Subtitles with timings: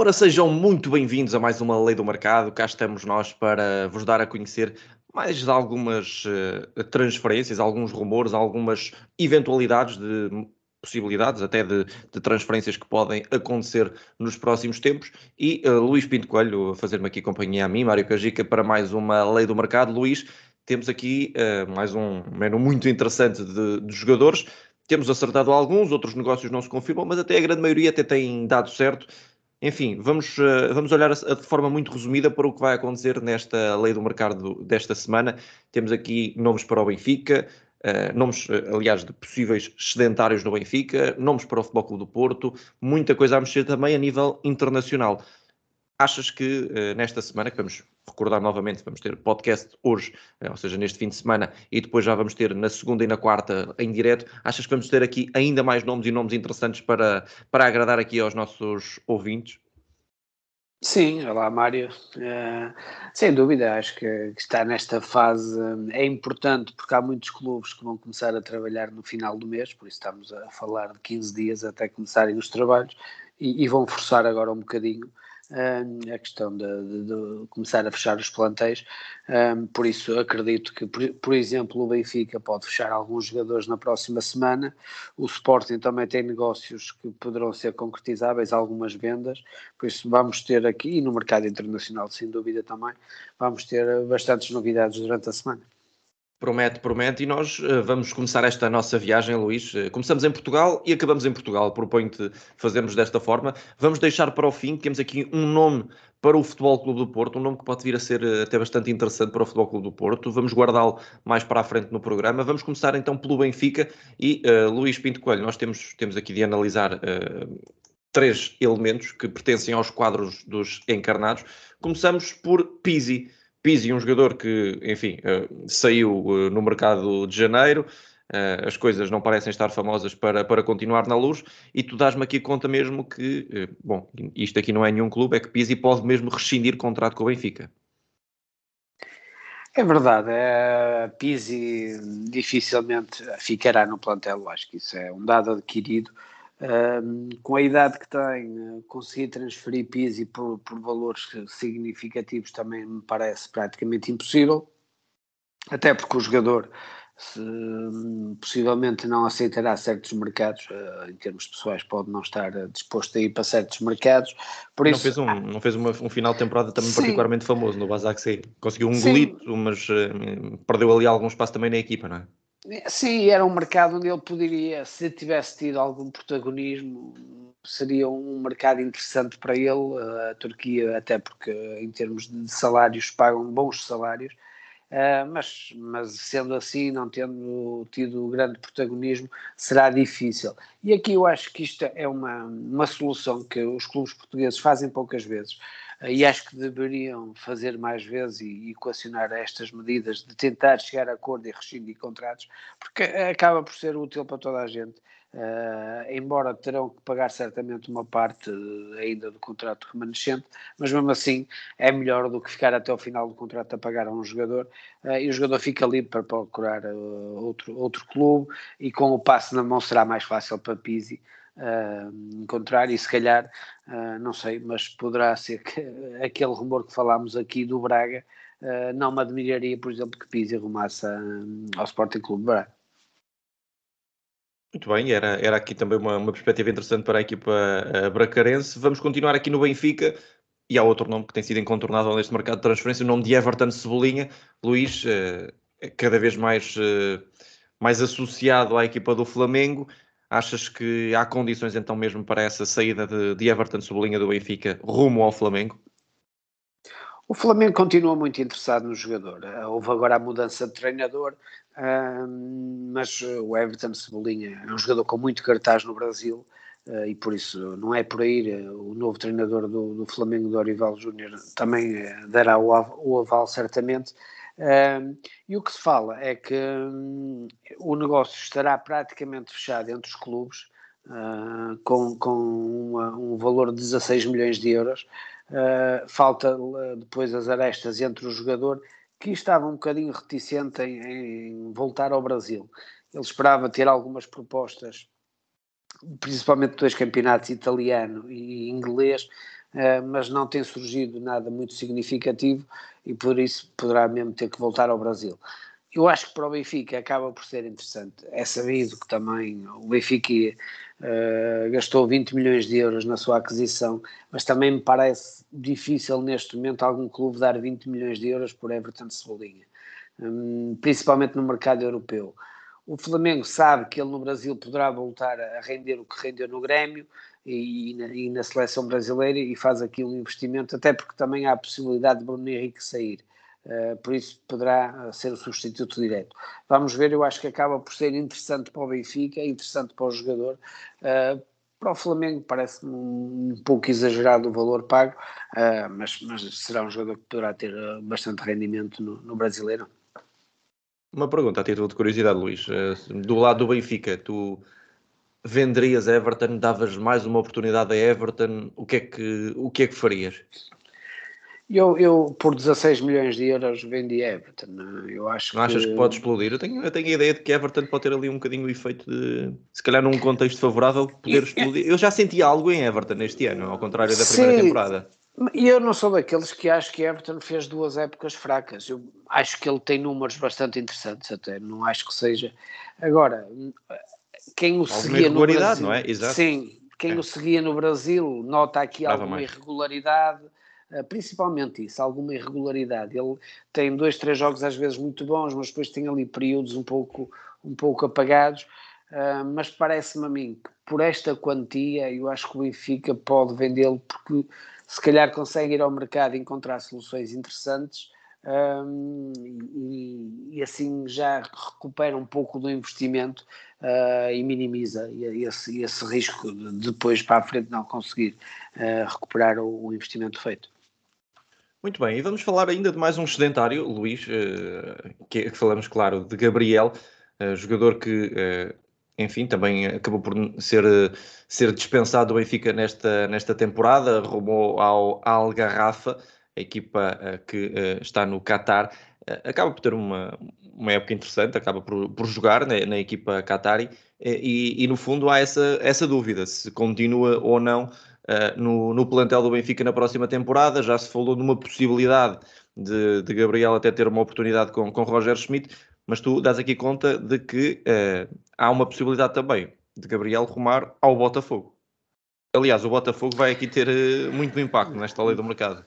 [0.00, 2.50] Ora, sejam muito bem-vindos a mais uma Lei do Mercado.
[2.52, 4.74] Cá estamos nós para vos dar a conhecer
[5.12, 10.30] mais algumas uh, transferências, alguns rumores, algumas eventualidades de
[10.80, 15.12] possibilidades até de, de, transferências que podem acontecer nos próximos tempos.
[15.38, 18.94] E uh, Luís Pinto Coelho a fazer-me aqui companhia a mim, Mário Cajica, para mais
[18.94, 19.92] uma Lei do Mercado.
[19.92, 20.24] Luís,
[20.64, 24.46] temos aqui uh, mais um menu muito interessante de, de jogadores.
[24.88, 28.46] Temos acertado alguns, outros negócios não se confirmam, mas até a grande maioria até tem
[28.46, 29.06] dado certo.
[29.62, 33.76] Enfim, vamos, uh, vamos olhar de forma muito resumida para o que vai acontecer nesta
[33.76, 35.36] lei do mercado desta semana.
[35.70, 37.46] Temos aqui nomes para o Benfica,
[37.84, 42.06] uh, nomes, uh, aliás, de possíveis sedentários no Benfica, nomes para o Futebol Clube do
[42.06, 45.22] Porto, muita coisa a mexer também a nível internacional.
[45.98, 50.12] Achas que nesta semana, que vamos recordar novamente, vamos ter podcast hoje,
[50.48, 53.16] ou seja, neste fim de semana, e depois já vamos ter na segunda e na
[53.16, 54.26] quarta em direto.
[54.44, 58.20] Achas que vamos ter aqui ainda mais nomes e nomes interessantes para, para agradar aqui
[58.20, 59.58] aos nossos ouvintes?
[60.82, 61.90] Sim, olá Mário.
[62.16, 62.72] Uh,
[63.12, 65.60] sem dúvida, acho que, que, estar nesta fase
[65.90, 69.74] é importante porque há muitos clubes que vão começar a trabalhar no final do mês,
[69.74, 72.96] por isso estamos a falar de 15 dias até começarem os trabalhos
[73.38, 75.12] e, e vão forçar agora um bocadinho
[75.50, 78.84] a questão de, de, de, começar a fechar os plantéis.
[79.72, 84.20] Por isso, acredito que, por, por, exemplo, o Benfica pode fechar alguns jogadores na próxima
[84.20, 84.74] semana.
[85.16, 89.42] O Sporting também tem negócios que poderão ser concretizáveis, algumas vendas.
[89.78, 92.94] Por isso, vamos ter aqui, e no mercado internacional, sem dúvida também,
[93.38, 95.62] vamos ter bastantes novidades durante a semana.
[96.40, 97.22] Promete, promete.
[97.22, 99.74] E nós uh, vamos começar esta nossa viagem, Luís.
[99.74, 101.70] Uh, começamos em Portugal e acabamos em Portugal.
[101.70, 103.52] Proponho-te fazermos desta forma.
[103.78, 105.84] Vamos deixar para o fim, temos aqui um nome
[106.18, 108.58] para o Futebol Clube do Porto, um nome que pode vir a ser uh, até
[108.58, 110.32] bastante interessante para o Futebol Clube do Porto.
[110.32, 112.42] Vamos guardá-lo mais para a frente no programa.
[112.42, 113.86] Vamos começar então pelo Benfica
[114.18, 114.42] e
[114.72, 115.42] Luís Pinto Coelho.
[115.42, 116.98] Nós temos, temos aqui de analisar
[118.12, 121.44] três elementos que pertencem aos quadros dos encarnados.
[121.82, 123.30] Começamos por Pizzi.
[123.62, 127.84] Pizzi, um jogador que, enfim, uh, saiu uh, no mercado de janeiro,
[128.32, 131.44] uh, as coisas não parecem estar famosas para, para continuar na luz,
[131.74, 135.40] e tu dás-me aqui conta mesmo que, bom, isto aqui não é nenhum clube, é
[135.40, 137.70] que Pizzi pode mesmo rescindir contrato com o Benfica.
[139.76, 146.10] É verdade, é, Pizzi dificilmente ficará no plantel, acho que isso é um dado adquirido
[147.42, 153.48] com a idade que tem, conseguir transferir Pizzi por, por valores significativos também me parece
[153.48, 154.70] praticamente impossível,
[155.70, 156.70] até porque o jogador
[157.16, 157.40] se,
[158.40, 163.30] possivelmente não aceitará certos mercados, uh, em termos pessoais pode não estar disposto a ir
[163.30, 164.34] para certos mercados.
[164.74, 166.96] Por não isso, fez, um, não fez uma, um final de temporada também sim.
[166.96, 169.08] particularmente famoso no Basak Conseguiu um sim.
[169.08, 169.86] golito, mas
[170.66, 172.26] perdeu ali algum espaço também na equipa, não é?
[172.88, 178.80] Sim, era um mercado onde ele poderia, se tivesse tido algum protagonismo, seria um mercado
[178.82, 179.70] interessante para ele.
[180.30, 181.50] A Turquia, até porque
[181.80, 184.34] em termos de salários, pagam bons salários,
[184.90, 190.52] Uh, mas, mas sendo assim, não tendo tido grande protagonismo, será difícil.
[190.82, 194.90] E aqui eu acho que isto é uma, uma solução que os clubes portugueses fazem
[194.90, 195.60] poucas vezes
[196.08, 201.12] e acho que deveriam fazer mais vezes e equacionar estas medidas de tentar chegar a
[201.12, 205.00] acordo e rescindir contratos, porque acaba por ser útil para toda a gente.
[205.32, 208.50] Uh, embora terão que pagar certamente uma parte
[208.98, 210.44] ainda do contrato remanescente,
[210.76, 211.46] mas mesmo assim
[211.78, 214.66] é melhor do que ficar até o final do contrato a pagar a um jogador
[215.04, 219.20] uh, e o jogador fica livre para procurar uh, outro, outro clube e com o
[219.20, 221.22] passe na mão será mais fácil para Pizzi
[221.56, 223.50] uh, encontrar e se calhar,
[223.88, 225.80] uh, não sei, mas poderá ser que
[226.22, 228.24] aquele rumor que falámos aqui do Braga,
[228.62, 231.06] uh, não me admiraria, por exemplo, que Pizzi arrumasse
[231.76, 232.72] ao Sporting Clube Braga.
[234.72, 237.52] Muito bem, era, era aqui também uma, uma perspectiva interessante para a equipa
[238.12, 238.78] bracarense.
[238.78, 240.14] Vamos continuar aqui no Benfica,
[240.68, 243.34] e há outro nome que tem sido incontornável neste mercado de transferência, o nome de
[243.34, 244.28] Everton Cebolinha.
[244.64, 245.04] Luís,
[245.96, 246.76] cada vez mais,
[247.80, 249.88] mais associado à equipa do Flamengo.
[250.30, 254.78] Achas que há condições então mesmo para essa saída de, de Everton sublinha do Benfica
[254.80, 255.76] rumo ao Flamengo?
[257.26, 259.44] O Flamengo continua muito interessado no jogador.
[259.66, 261.34] Houve agora a mudança de treinador,
[262.92, 266.46] mas o Everton Cebolinha é um jogador com muito cartaz no Brasil
[266.86, 268.52] uh, e por isso não é por aí.
[268.68, 274.14] o novo treinador do, do Flamengo, Dorival Júnior, também dará o, o aval certamente
[275.48, 277.48] e o que se fala é que um,
[277.78, 280.68] o negócio estará praticamente fechado entre os clubes,
[281.06, 285.06] uh, com, com uma, um valor de 16 milhões de euros.
[285.48, 288.82] Uh, falta uh, depois as arestas entre o jogador,
[289.18, 292.70] que estava um bocadinho reticente em, em voltar ao Brasil.
[293.14, 295.08] Ele esperava ter algumas propostas,
[296.20, 299.28] principalmente dois campeonatos italiano e inglês,
[300.08, 302.66] mas não tem surgido nada muito significativo
[303.04, 305.38] e por isso poderá mesmo ter que voltar ao Brasil.
[305.92, 308.24] Eu acho que para o Benfica acaba por ser interessante.
[308.30, 310.56] É sabido que também o Benfica
[311.00, 314.00] uh, gastou 20 milhões de euros na sua aquisição,
[314.30, 318.70] mas também me parece difícil neste momento algum clube dar 20 milhões de euros por
[318.70, 319.66] Everton Cebolinha,
[320.20, 322.36] um, principalmente no mercado europeu.
[322.86, 326.60] O Flamengo sabe que ele no Brasil poderá voltar a render o que rendeu no
[326.60, 327.04] Grêmio
[327.44, 327.92] e,
[328.26, 332.20] e, na, seleção brasileira e faz aqui um investimento, até porque também há a possibilidade
[332.20, 333.20] de Bruno Henrique sair.
[333.64, 336.34] Uh, por isso poderá eh, ser o substituto direto.
[336.66, 340.10] Vamos ver, eu acho que acaba por ser interessante para o Benfica, interessante para o
[340.10, 340.58] jogador.
[341.02, 341.42] Uh,
[341.78, 345.14] para o Flamengo parece-me um, um, pouco exagerado o valor pago,
[345.58, 349.86] uh, mas, mas, será um jogador que poderá ter bastante rendimento no, no brasileiro.
[351.12, 352.66] Uma pergunta a título de curiosidade, Luís.
[353.10, 354.58] do lado do Benfica, tu
[355.44, 359.86] venderias Everton, davas mais uma oportunidade a Everton, o que é que, o que, é
[359.86, 360.42] que farias?
[361.68, 364.66] Eu, eu, por 16 milhões de euros, vendi Everton.
[365.08, 365.72] Eu acho não que...
[365.72, 366.52] achas que pode explodir?
[366.52, 368.70] Eu tenho, eu tenho a ideia de que Everton pode ter ali um bocadinho o
[368.70, 371.86] efeito de, se calhar num contexto favorável, poder explodir.
[371.86, 374.62] Eu já senti algo em Everton este ano, ao contrário da primeira Sim.
[374.64, 375.08] temporada.
[375.54, 378.88] E eu não sou daqueles que acho que Everton fez duas épocas fracas.
[378.88, 381.60] Eu acho que ele tem números bastante interessantes até.
[381.60, 382.52] Não acho que seja.
[383.00, 383.46] Agora,
[384.56, 385.86] quem o Alguma seguia no Brasil...
[385.86, 386.02] não é?
[386.06, 386.34] Exato.
[386.34, 387.16] Sim, quem é.
[387.16, 389.50] o seguia no Brasil nota aqui Brava alguma mais.
[389.50, 390.42] irregularidade
[390.90, 393.16] eh, principalmente isso, alguma irregularidade.
[393.16, 393.36] Ele
[393.72, 397.30] tem dois, três jogos às vezes muito bons, mas depois tem ali períodos um pouco,
[397.64, 398.66] um pouco apagados.
[399.12, 403.56] Uh, mas parece-me a mim que por esta quantia eu acho que o Benfica pode
[403.56, 404.48] vendê-lo porque
[404.86, 408.08] se calhar consegue ir ao mercado e encontrar soluções interessantes
[408.44, 413.44] um, e, e, assim já recupera um pouco do investimento
[413.82, 418.36] uh, e minimiza esse, esse risco de depois para a frente não conseguir
[418.76, 420.70] uh, recuperar o, o, investimento feito.
[421.82, 425.86] Muito bem, e vamos falar ainda de mais um sedentário, Luís, uh, que, que, falamos,
[425.86, 426.92] claro, de Gabriel,
[427.56, 428.74] jogador que
[429.16, 430.84] enfim, também acabou por ser,
[431.48, 436.18] ser dispensado do Benfica nesta, nesta temporada, rumou ao Algarrafa,
[436.60, 438.92] a equipa uh, que uh, está no Qatar,
[439.28, 440.38] uh, acaba por ter uma,
[440.74, 443.88] uma época interessante, acaba por, por jogar na, na equipa Qatari
[444.20, 447.90] e, e, no fundo há essa, essa dúvida se continua ou não
[448.54, 450.82] no, no plantel do Benfica na próxima temporada.
[450.82, 452.38] Já se falou de uma possibilidade
[452.76, 455.74] de, de Gabriel até ter uma oportunidade com, com Roger Schmidt,
[456.06, 457.82] mas tu dás aqui conta de que
[458.58, 461.74] há uma possibilidade também de Gabriel rumar ao Botafogo.
[462.54, 463.88] Aliás, o Botafogo vai aqui ter
[464.32, 465.84] muito impacto nesta lei do mercado.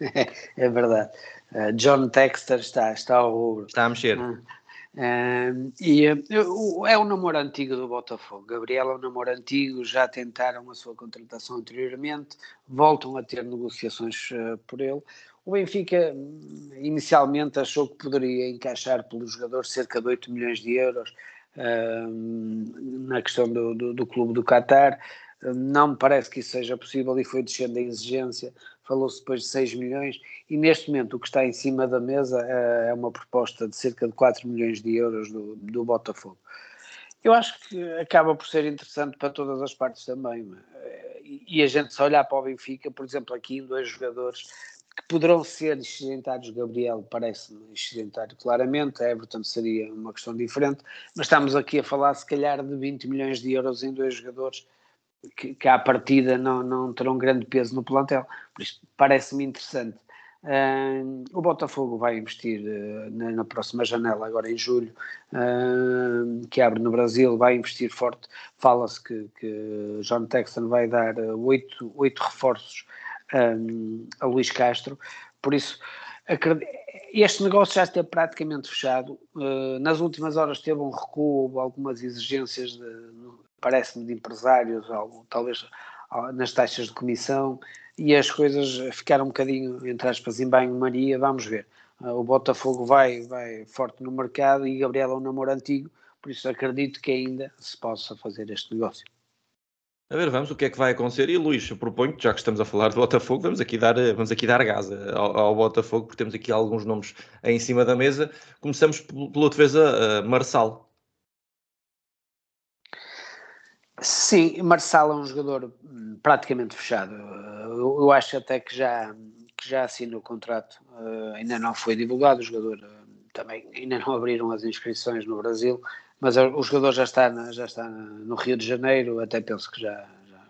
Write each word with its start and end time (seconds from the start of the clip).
é 0.56 0.68
verdade. 0.68 1.10
Uh, 1.52 1.72
John 1.72 2.08
Texter 2.08 2.58
está, 2.58 2.92
está 2.92 3.16
ao 3.16 3.32
rubro. 3.32 3.66
Está 3.66 3.86
a 3.86 3.88
mexer. 3.88 4.18
Uh, 4.18 4.32
uh, 4.32 5.72
e 5.80 6.06
é 6.06 6.98
o 6.98 7.04
namoro 7.04 7.38
antigo 7.38 7.76
do 7.76 7.88
Botafogo. 7.88 8.46
Gabriel 8.46 8.90
é 8.90 8.94
um 8.96 8.98
namoro 8.98 9.30
antigo, 9.30 9.84
já 9.84 10.06
tentaram 10.06 10.70
a 10.70 10.74
sua 10.74 10.94
contratação 10.94 11.56
anteriormente, 11.56 12.36
voltam 12.66 13.16
a 13.16 13.22
ter 13.22 13.44
negociações 13.44 14.30
por 14.66 14.80
ele. 14.80 15.02
O 15.44 15.52
Benfica 15.52 16.12
hum, 16.14 16.70
inicialmente 16.76 17.58
achou 17.58 17.88
que 17.88 18.04
poderia 18.04 18.50
encaixar 18.50 19.02
pelo 19.08 19.26
jogador 19.26 19.64
cerca 19.64 20.00
de 20.00 20.08
8 20.08 20.30
milhões 20.32 20.58
de 20.58 20.74
euros 20.74 21.14
na 21.56 23.20
questão 23.20 23.48
do, 23.48 23.74
do, 23.74 23.92
do 23.92 24.06
clube 24.06 24.32
do 24.32 24.44
Qatar. 24.44 25.00
Não 25.42 25.88
me 25.88 25.96
parece 25.96 26.30
que 26.30 26.40
isso 26.40 26.50
seja 26.50 26.76
possível 26.76 27.18
e 27.18 27.24
foi 27.24 27.42
descendo 27.42 27.78
a 27.78 27.82
exigência 27.82 28.52
falou-se 28.88 29.20
depois 29.20 29.42
de 29.42 29.48
6 29.48 29.74
milhões, 29.74 30.20
e 30.48 30.56
neste 30.56 30.90
momento 30.90 31.14
o 31.14 31.20
que 31.20 31.28
está 31.28 31.44
em 31.44 31.52
cima 31.52 31.86
da 31.86 32.00
mesa 32.00 32.40
é, 32.48 32.88
é 32.88 32.94
uma 32.94 33.12
proposta 33.12 33.68
de 33.68 33.76
cerca 33.76 34.06
de 34.06 34.14
4 34.14 34.48
milhões 34.48 34.82
de 34.82 34.96
euros 34.96 35.30
do, 35.30 35.54
do 35.56 35.84
Botafogo. 35.84 36.38
Eu 37.22 37.34
acho 37.34 37.58
que 37.68 37.82
acaba 37.94 38.34
por 38.34 38.46
ser 38.46 38.64
interessante 38.64 39.18
para 39.18 39.28
todas 39.28 39.60
as 39.60 39.74
partes 39.74 40.04
também. 40.04 40.50
É? 40.74 41.20
E 41.24 41.62
a 41.62 41.66
gente 41.66 41.92
se 41.92 42.02
olhar 42.02 42.24
para 42.24 42.38
o 42.38 42.42
Benfica, 42.42 42.90
por 42.90 43.04
exemplo, 43.04 43.34
aqui 43.34 43.58
em 43.58 43.66
dois 43.66 43.88
jogadores 43.88 44.44
que 44.96 45.06
poderão 45.08 45.44
ser 45.44 45.78
excelentados, 45.78 46.50
Gabriel 46.50 47.06
parece-me 47.08 47.72
excelentário 47.72 48.36
claramente, 48.36 49.02
a 49.02 49.10
Everton 49.10 49.44
seria 49.44 49.92
uma 49.92 50.12
questão 50.12 50.34
diferente, 50.34 50.82
mas 51.14 51.26
estamos 51.26 51.54
aqui 51.54 51.78
a 51.78 51.84
falar 51.84 52.14
se 52.14 52.26
calhar 52.26 52.64
de 52.64 52.74
20 52.74 53.06
milhões 53.06 53.40
de 53.40 53.52
euros 53.52 53.84
em 53.84 53.92
dois 53.92 54.14
jogadores 54.14 54.66
que, 55.36 55.54
que 55.54 55.68
à 55.68 55.78
partida 55.78 56.38
não, 56.38 56.62
não 56.62 56.92
terão 56.92 57.18
grande 57.18 57.46
peso 57.46 57.74
no 57.74 57.82
plantel. 57.82 58.26
Por 58.54 58.62
isso, 58.62 58.80
parece-me 58.96 59.44
interessante. 59.44 59.98
Uh, 60.42 61.24
o 61.32 61.42
Botafogo 61.42 61.98
vai 61.98 62.16
investir 62.16 62.60
uh, 62.60 63.10
na, 63.10 63.30
na, 63.32 63.44
próxima 63.44 63.84
janela, 63.84 64.24
agora 64.24 64.48
em 64.50 64.56
julho, 64.56 64.94
uh, 65.32 66.46
que 66.48 66.60
abre 66.60 66.80
no 66.80 66.92
Brasil, 66.92 67.36
vai 67.36 67.56
investir 67.56 67.90
forte. 67.90 68.28
Fala-se 68.56 69.02
que, 69.02 69.28
que 69.40 70.00
John 70.02 70.26
Texan 70.26 70.68
vai 70.68 70.86
dar 70.86 71.18
oito, 71.18 71.92
oito 71.96 72.22
reforços 72.22 72.86
a 74.20 74.26
Luís 74.26 74.50
Castro, 74.50 74.98
por 75.42 75.52
isso 75.52 75.78
este 77.12 77.42
negócio 77.42 77.74
já 77.74 77.84
está 77.84 78.04
praticamente 78.04 78.68
fechado. 78.68 79.18
nas 79.80 80.00
últimas 80.00 80.36
horas 80.36 80.60
teve 80.60 80.80
um 80.80 80.90
recuo, 80.90 81.58
algumas 81.60 82.02
exigências 82.02 82.78
parece-me, 83.60 84.04
de 84.04 84.12
empresários, 84.12 84.88
ou, 84.88 85.26
talvez 85.28 85.66
nas 86.34 86.52
taxas 86.52 86.86
de 86.86 86.92
comissão, 86.92 87.58
e 87.96 88.14
as 88.14 88.30
coisas 88.30 88.78
ficaram 88.94 89.24
um 89.24 89.28
bocadinho, 89.28 89.86
entre 89.86 90.08
aspas, 90.08 90.40
em 90.40 90.48
banho-maria. 90.48 91.18
Vamos 91.18 91.44
ver. 91.46 91.66
Ah, 92.00 92.12
o 92.14 92.22
Botafogo 92.22 92.84
vai, 92.84 93.22
vai 93.22 93.64
forte 93.66 94.02
no 94.02 94.12
mercado 94.12 94.66
e 94.66 94.78
Gabriel 94.78 95.10
é 95.12 95.14
um 95.16 95.20
namoro 95.20 95.50
antigo, 95.50 95.90
por 96.22 96.30
isso 96.30 96.48
acredito 96.48 97.00
que 97.00 97.10
ainda 97.10 97.52
se 97.58 97.76
possa 97.76 98.16
fazer 98.16 98.48
este 98.50 98.72
negócio. 98.72 99.04
A 100.10 100.16
ver, 100.16 100.30
vamos, 100.30 100.50
o 100.50 100.56
que 100.56 100.64
é 100.64 100.70
que 100.70 100.78
vai 100.78 100.92
acontecer? 100.92 101.28
E 101.28 101.36
Luís, 101.36 101.70
proponho 101.72 102.16
já 102.18 102.32
que 102.32 102.40
estamos 102.40 102.58
a 102.60 102.64
falar 102.64 102.88
do 102.88 102.94
Botafogo, 102.94 103.42
vamos 103.42 103.60
aqui 103.60 103.76
dar, 103.76 103.94
vamos 104.14 104.32
aqui 104.32 104.46
dar 104.46 104.64
gás 104.64 104.90
ao, 104.90 105.36
ao 105.36 105.54
Botafogo, 105.54 106.06
porque 106.06 106.16
temos 106.16 106.34
aqui 106.34 106.50
alguns 106.50 106.86
nomes 106.86 107.14
em 107.44 107.58
cima 107.58 107.84
da 107.84 107.94
mesa. 107.94 108.30
Começamos 108.58 109.02
pela 109.02 109.50
defesa 109.50 110.22
uh, 110.22 110.28
Marçal. 110.28 110.90
Sim, 114.00 114.62
Marçal 114.62 115.12
é 115.12 115.14
um 115.14 115.26
jogador 115.26 115.74
hum, 115.84 116.18
praticamente 116.22 116.74
fechado. 116.74 117.14
Eu, 117.14 118.00
eu 118.00 118.10
acho 118.10 118.38
até 118.38 118.60
que 118.60 118.74
já, 118.74 119.14
que 119.58 119.68
já 119.68 119.84
assinou 119.84 120.20
o 120.20 120.22
contrato, 120.22 120.80
uh, 120.92 121.34
ainda 121.34 121.58
não 121.58 121.74
foi 121.74 121.94
divulgado. 121.94 122.40
O 122.40 122.44
jogador 122.44 122.78
uh, 122.78 123.30
também 123.34 123.70
ainda 123.74 123.98
não 123.98 124.14
abriram 124.16 124.50
as 124.52 124.64
inscrições 124.64 125.26
no 125.26 125.36
Brasil, 125.36 125.82
mas 126.20 126.36
o 126.36 126.62
jogador 126.62 126.92
já 126.92 127.04
está, 127.04 127.30
na, 127.30 127.52
já 127.52 127.64
está 127.64 127.88
no 127.88 128.34
Rio 128.34 128.56
de 128.56 128.66
Janeiro. 128.66 129.20
Até 129.20 129.40
penso 129.40 129.70
que 129.70 129.80
já, 129.80 130.08
já, 130.28 130.40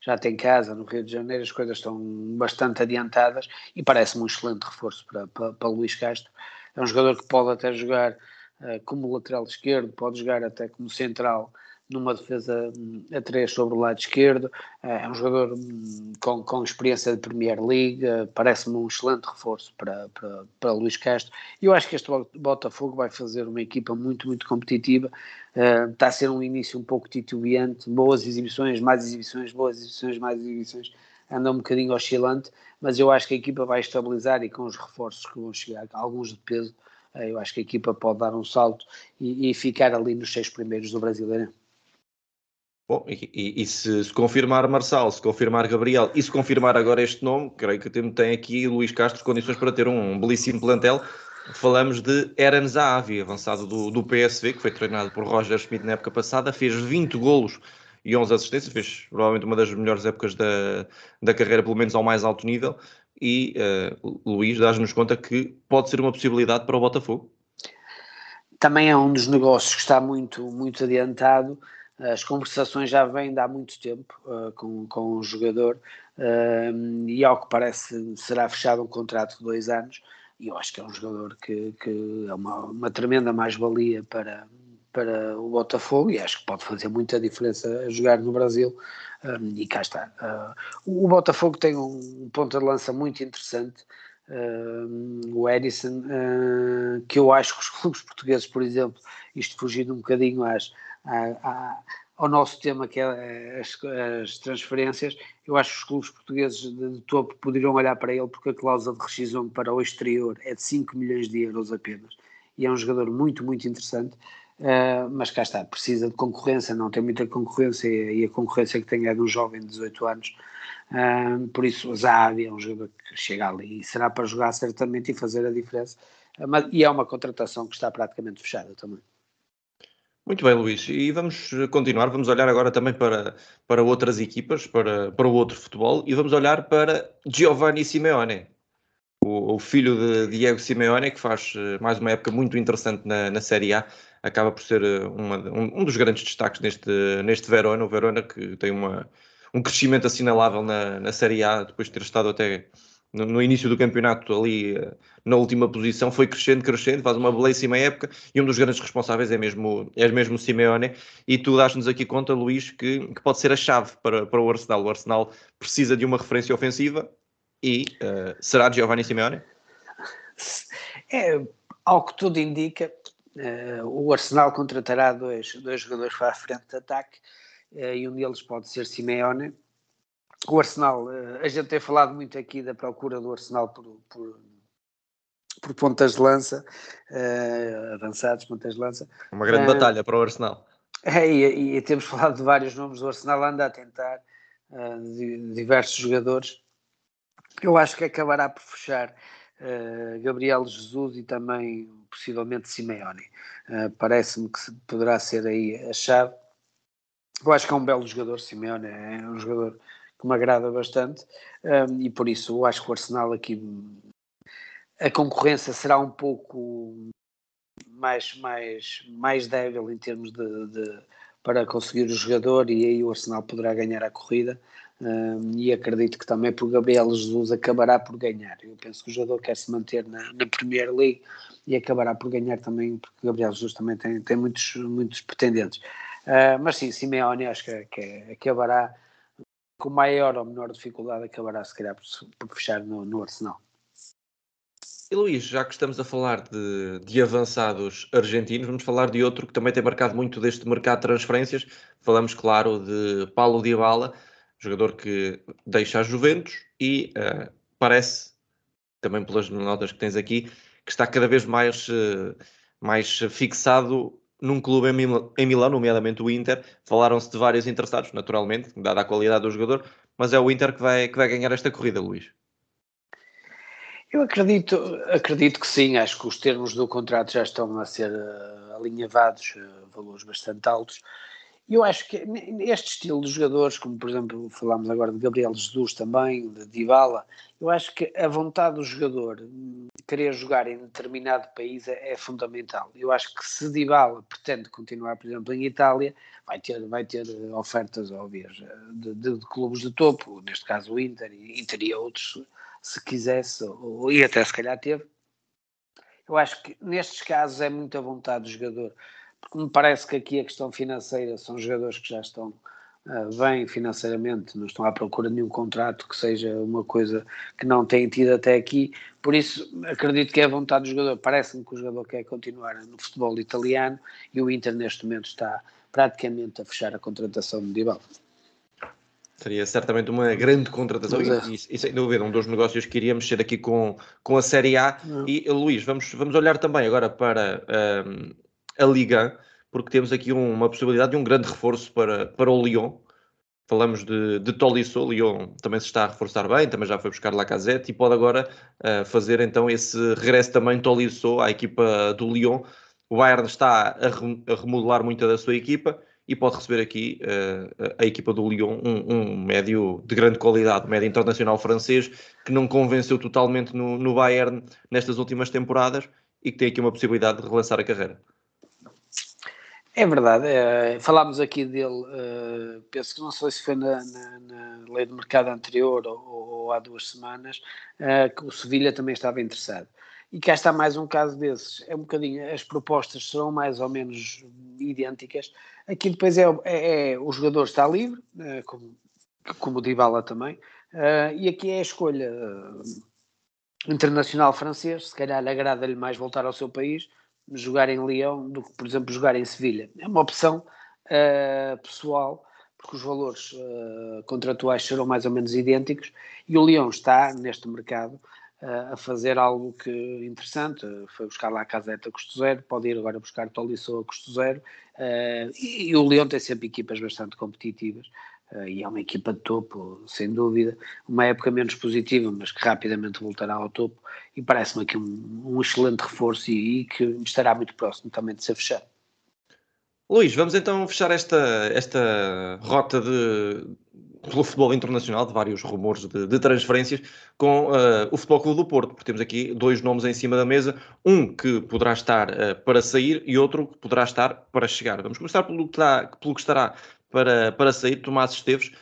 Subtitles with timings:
[0.00, 1.96] já tem casa no Rio de Janeiro, as coisas estão
[2.36, 6.30] bastante adiantadas e parece-me um excelente reforço para, para, para Luís Castro.
[6.74, 10.90] É um jogador que pode até jogar uh, como lateral esquerdo, pode jogar até como
[10.90, 11.52] central
[11.90, 14.50] numa defesa hum, a três sobre o lado esquerdo.
[14.82, 19.24] Eh, é um jogador hum, com, com experiência de Premier League, eh, parece-me um excelente
[19.26, 21.32] reforço para, para, para Luís Castro.
[21.60, 25.10] E eu acho que este Botafogo vai fazer uma equipa muito, muito competitiva.
[25.54, 30.18] Uh, está a ser um início um pouco titubeante, boas exibições, mais exibições, boas exibições,
[30.18, 30.92] mais exibições.
[31.30, 32.50] Anda um bocadinho oscilante,
[32.80, 35.86] mas eu acho que a equipa vai estabilizar e com os reforços que vão chegar,
[35.92, 36.74] alguns de peso,
[37.14, 38.84] eu acho que a equipa pode dar um salto
[39.20, 41.52] e, e ficar ali nos seis primeiros do Brasileiro.
[42.86, 47.00] Bom, e, e, e se, se, confirmar Marçal, se confirmar Gabriel e se confirmar agora
[47.00, 50.60] este nome, creio que tem, tem aqui Luís Castro condições para ter um, um belíssimo
[50.60, 51.00] plantel.
[51.54, 55.92] Falamos de Eren Zahavi, avançado do, do PSV, que foi treinado por Roger Schmidt na
[55.92, 57.58] época passada, fez 20 golos
[58.04, 60.86] e 11 assistências, fez provavelmente uma das melhores épocas da,
[61.22, 62.76] da carreira, pelo menos ao mais alto nível.
[63.18, 63.54] E
[64.02, 67.30] uh, Luís, dás-nos conta que pode ser uma possibilidade para o Botafogo.
[68.58, 71.58] Também é um dos negócios que está muito, muito adiantado
[71.98, 75.78] as conversações já vêm de há muito tempo uh, com, com o jogador
[76.18, 80.02] uh, e, ao que parece, será fechado um contrato de dois anos.
[80.40, 84.46] E eu acho que é um jogador que, que é uma, uma tremenda mais-valia para,
[84.92, 88.76] para o Botafogo e acho que pode fazer muita diferença a jogar no Brasil.
[89.24, 90.12] Um, e cá está.
[90.86, 93.84] Uh, o Botafogo tem um, ponto de lança muito interessante.
[94.28, 99.00] Uh, o Edison, uh, que eu acho que os clubes portugueses, por exemplo,
[99.34, 100.72] isto fugindo um bocadinho às,
[102.16, 103.78] ao nosso tema que é as,
[104.22, 108.28] as, transferências, eu acho que os clubes portugueses de, de, topo poderiam olhar para ele
[108.28, 112.16] porque a cláusula de rescisão para o exterior é de 5 milhões de euros apenas
[112.56, 114.16] e é um jogador muito, muito interessante
[114.60, 118.86] uh, mas cá está, precisa de concorrência não tem muita concorrência e a concorrência que
[118.86, 120.36] tem é de um jovem de 18 anos
[120.92, 124.52] uh, por isso o Zahavi é um jogador que chega ali e será para jogar
[124.52, 125.98] certamente e fazer a diferença
[126.38, 129.00] uh, mas, e é uma contratação que está praticamente fechada também
[130.26, 130.88] muito bem, Luís.
[130.88, 132.08] E vamos continuar.
[132.08, 136.32] Vamos olhar agora também para, para outras equipas, para, para o outro futebol, e vamos
[136.32, 138.46] olhar para Giovanni Simeone,
[139.24, 143.30] o, o filho de Diego Simeone, que faz eh, mais uma época muito interessante na,
[143.30, 143.86] na Série A.
[144.22, 146.90] Acaba por ser eh, uma, um, um, dos grandes destaques neste,
[147.24, 147.84] neste Verona.
[147.84, 149.08] O Verona que tem uma,
[149.54, 152.68] um crescimento assinalável na, na Série A, depois de ter estado até
[153.14, 154.92] no, início do campeonato ali eh,
[155.24, 159.30] na última posição, foi crescendo, crescendo, faz uma belíssima época e um dos grandes responsáveis
[159.30, 160.94] é mesmo, é mesmo Simeone
[161.26, 164.50] e tu dás-nos aqui conta, Luís, que, que pode ser a chave para, para o
[164.50, 164.82] Arsenal.
[164.82, 165.30] O Arsenal
[165.60, 167.08] precisa de uma referência ofensiva
[167.62, 169.40] e uh, será Giovanni Simeone?
[171.12, 171.40] É,
[171.84, 172.92] ao que tudo indica,
[173.36, 177.18] uh, o Arsenal contratará dois, dois jogadores para a frente de ataque
[177.72, 179.54] uh, e um deles pode ser Simeone
[180.48, 184.40] o Arsenal, eh, a gente tem falado muito aqui da procura do Arsenal por, por,
[185.60, 186.64] por pontas de lança,
[187.10, 189.08] uh, avançados, pontas de lança.
[189.32, 190.66] Uma grande uh, batalha para o Arsenal.
[191.02, 194.20] É, e, e, temos falado de vários nomes do Arsenal, anda a tentar
[194.70, 196.60] uh, de, diversos jogadores.
[197.62, 199.14] Eu acho que acabará por fechar
[200.20, 203.22] Gabriel Jesus e também possivelmente Simeone.
[203.96, 206.34] Parece-me que poderá ser aí a chave.
[207.46, 209.78] Eu acho que é um belo jogador, Simeone, é um jogador
[210.18, 211.24] que me agrada bastante
[211.64, 213.60] um, e por isso acho que o Arsenal aqui
[215.00, 216.94] a concorrência será um pouco
[217.88, 220.98] mais, mais, mais débil em termos de, de
[221.42, 224.58] para conseguir o jogador e aí o Arsenal poderá ganhar a corrida
[225.00, 228.56] um, e acredito que também por Gabriel Jesus acabará por ganhar.
[228.62, 231.22] Eu penso que o jogador quer se manter na, na Premier League
[231.66, 235.80] e acabará por ganhar também, porque Gabriel Jesus também tem, tem muitos, muitos pretendentes.
[236.26, 238.94] Uh, mas sim, Simeone acho que, que acabará
[239.78, 242.04] com maior ou menor dificuldade acabará se calhar por,
[242.38, 243.60] por fechar no, no, Arsenal.
[245.10, 249.46] E Luís, já que estamos a falar de, de, avançados argentinos, vamos falar de outro
[249.46, 251.66] que também tem marcado muito deste mercado de transferências.
[252.00, 254.14] Falamos, claro, de Paulo Dybala,
[254.58, 258.32] jogador que deixa a Juventus e uh, parece,
[259.00, 260.50] também pelas notas que tens aqui,
[260.84, 262.34] que está cada vez mais, uh,
[262.80, 266.62] mais fixado num clube em, Milão, nomeadamente o Inter.
[266.84, 269.84] Falaram-se de vários interessados, naturalmente, dada a qualidade do jogador,
[270.18, 272.30] mas é o Inter que vai, que vai ganhar esta corrida, Luís.
[274.12, 274.76] Eu acredito,
[275.10, 279.56] acredito que sim, acho que os termos do contrato já estão a ser uh, alinhavados,
[279.56, 281.00] uh, valores bastante altos.
[281.66, 282.16] Eu acho que
[282.60, 287.26] este estilo de jogadores, como por exemplo falámos agora de Gabriel Jesus também, de Dybala,
[287.58, 289.48] eu acho que a vontade do jogador
[290.06, 292.90] querer jogar em determinado país é, é, fundamental.
[292.94, 296.14] Eu acho que se Dybala pretende continuar, por exemplo, em Itália,
[296.46, 298.52] vai ter, vai ter ofertas óbvias
[298.92, 302.44] de, de, de clubes de topo, neste caso o Inter, e, e teria outros
[302.82, 305.06] se quisesse, ou, e até se calhar teve.
[306.28, 308.94] Eu acho que nestes casos é muita vontade do jogador,
[309.44, 312.48] porque me parece que aqui a questão financeira são jogadores que já estão
[313.06, 317.24] uh, bem financeiramente, não estão à procura de nenhum contrato que seja uma coisa
[317.58, 321.18] que não têm tido até aqui, por isso acredito que é a vontade do jogador.
[321.18, 323.98] Parece-me que o jogador quer continuar no futebol italiano
[324.32, 328.00] e o Inter neste momento está praticamente a fechar a contratação de Dybala.
[329.36, 331.48] Seria certamente uma grande contratação é.
[331.48, 334.76] e, e, sem dúvida um dos negócios que iríamos ser aqui com, com a Série
[334.76, 334.98] A.
[335.04, 335.28] Não.
[335.28, 337.62] E Luís, vamos, vamos olhar também agora para
[338.06, 338.32] um,
[338.78, 339.38] a Liga,
[339.70, 342.92] porque temos aqui uma possibilidade de um grande reforço para, para o Lyon.
[343.66, 347.10] Falamos de, de Tolisso, o Lyon também se está a reforçar bem, também já foi
[347.10, 348.48] buscar Lacazette e pode agora
[348.84, 352.62] uh, fazer então esse regresso também Tolisso à equipa do Lyon.
[353.08, 358.04] O Bayern está a remodelar muito da sua equipa e pode receber aqui uh, a
[358.04, 362.10] equipa do Lyon, um, um, médio de grande qualidade, médio internacional francês,
[362.44, 366.08] que não convenceu totalmente no, no Bayern nestas últimas temporadas
[366.42, 368.20] e que tem aqui uma possibilidade de relançar a carreira.
[369.96, 374.40] É verdade, é, falámos aqui dele, uh, penso que não sei se foi na, na,
[374.40, 377.62] na lei de mercado anterior ou, ou há duas semanas,
[378.00, 379.86] uh, que o Sevilha também estava interessado.
[380.32, 381.84] E cá está mais um caso desses.
[381.86, 384.44] É um bocadinho, as propostas serão mais ou menos
[384.80, 385.52] idênticas.
[385.86, 388.96] Aqui depois é, é, é o jogador está livre, é, como,
[389.60, 390.58] como o Dybala também,
[391.36, 392.32] e aqui é a escolha
[393.86, 395.10] internacional francês.
[395.10, 397.08] Se calhar agrada-lhe mais voltar ao seu país,
[397.52, 399.90] jogar em Lyon, do que, por exemplo, jogar em Sevilha.
[399.98, 400.64] É uma opção
[401.06, 402.44] uh, pessoal,
[402.78, 403.54] porque os valores
[404.26, 406.12] contratuais serão mais ou menos idênticos,
[406.46, 408.20] e o Lyon está neste mercado
[408.92, 409.90] a fazer algo que
[410.24, 410.86] interessante.
[411.16, 414.32] Foi buscar lá a caseta a custo zero, pode ir agora buscar Tolisso a custo
[414.32, 414.60] zero.
[414.98, 418.06] Uh, e, e, o Leão tem sempre equipas bastante competitivas.
[418.52, 420.76] Uh, e é uma equipa de topo, sem dúvida.
[421.08, 424.00] Uma época menos positiva, mas que rapidamente voltará ao topo.
[424.36, 428.44] E parece-me aqui um, um, excelente reforço e, e, que estará muito próximo também de
[428.44, 428.84] ser fechado.
[430.08, 433.66] Luís, vamos então fechar esta, esta rota de,
[434.28, 437.00] pelo futebol internacional, de vários rumores de, de transferências,
[437.36, 440.44] com uh, o Futebol Clube do Porto, porque temos aqui dois nomes em cima da
[440.44, 445.00] mesa, um que poderá estar uh, para sair e outro que poderá estar para chegar.
[445.02, 446.74] Vamos começar pelo que, está, pelo que estará
[447.14, 448.72] para, para sair, Tomás Esteves,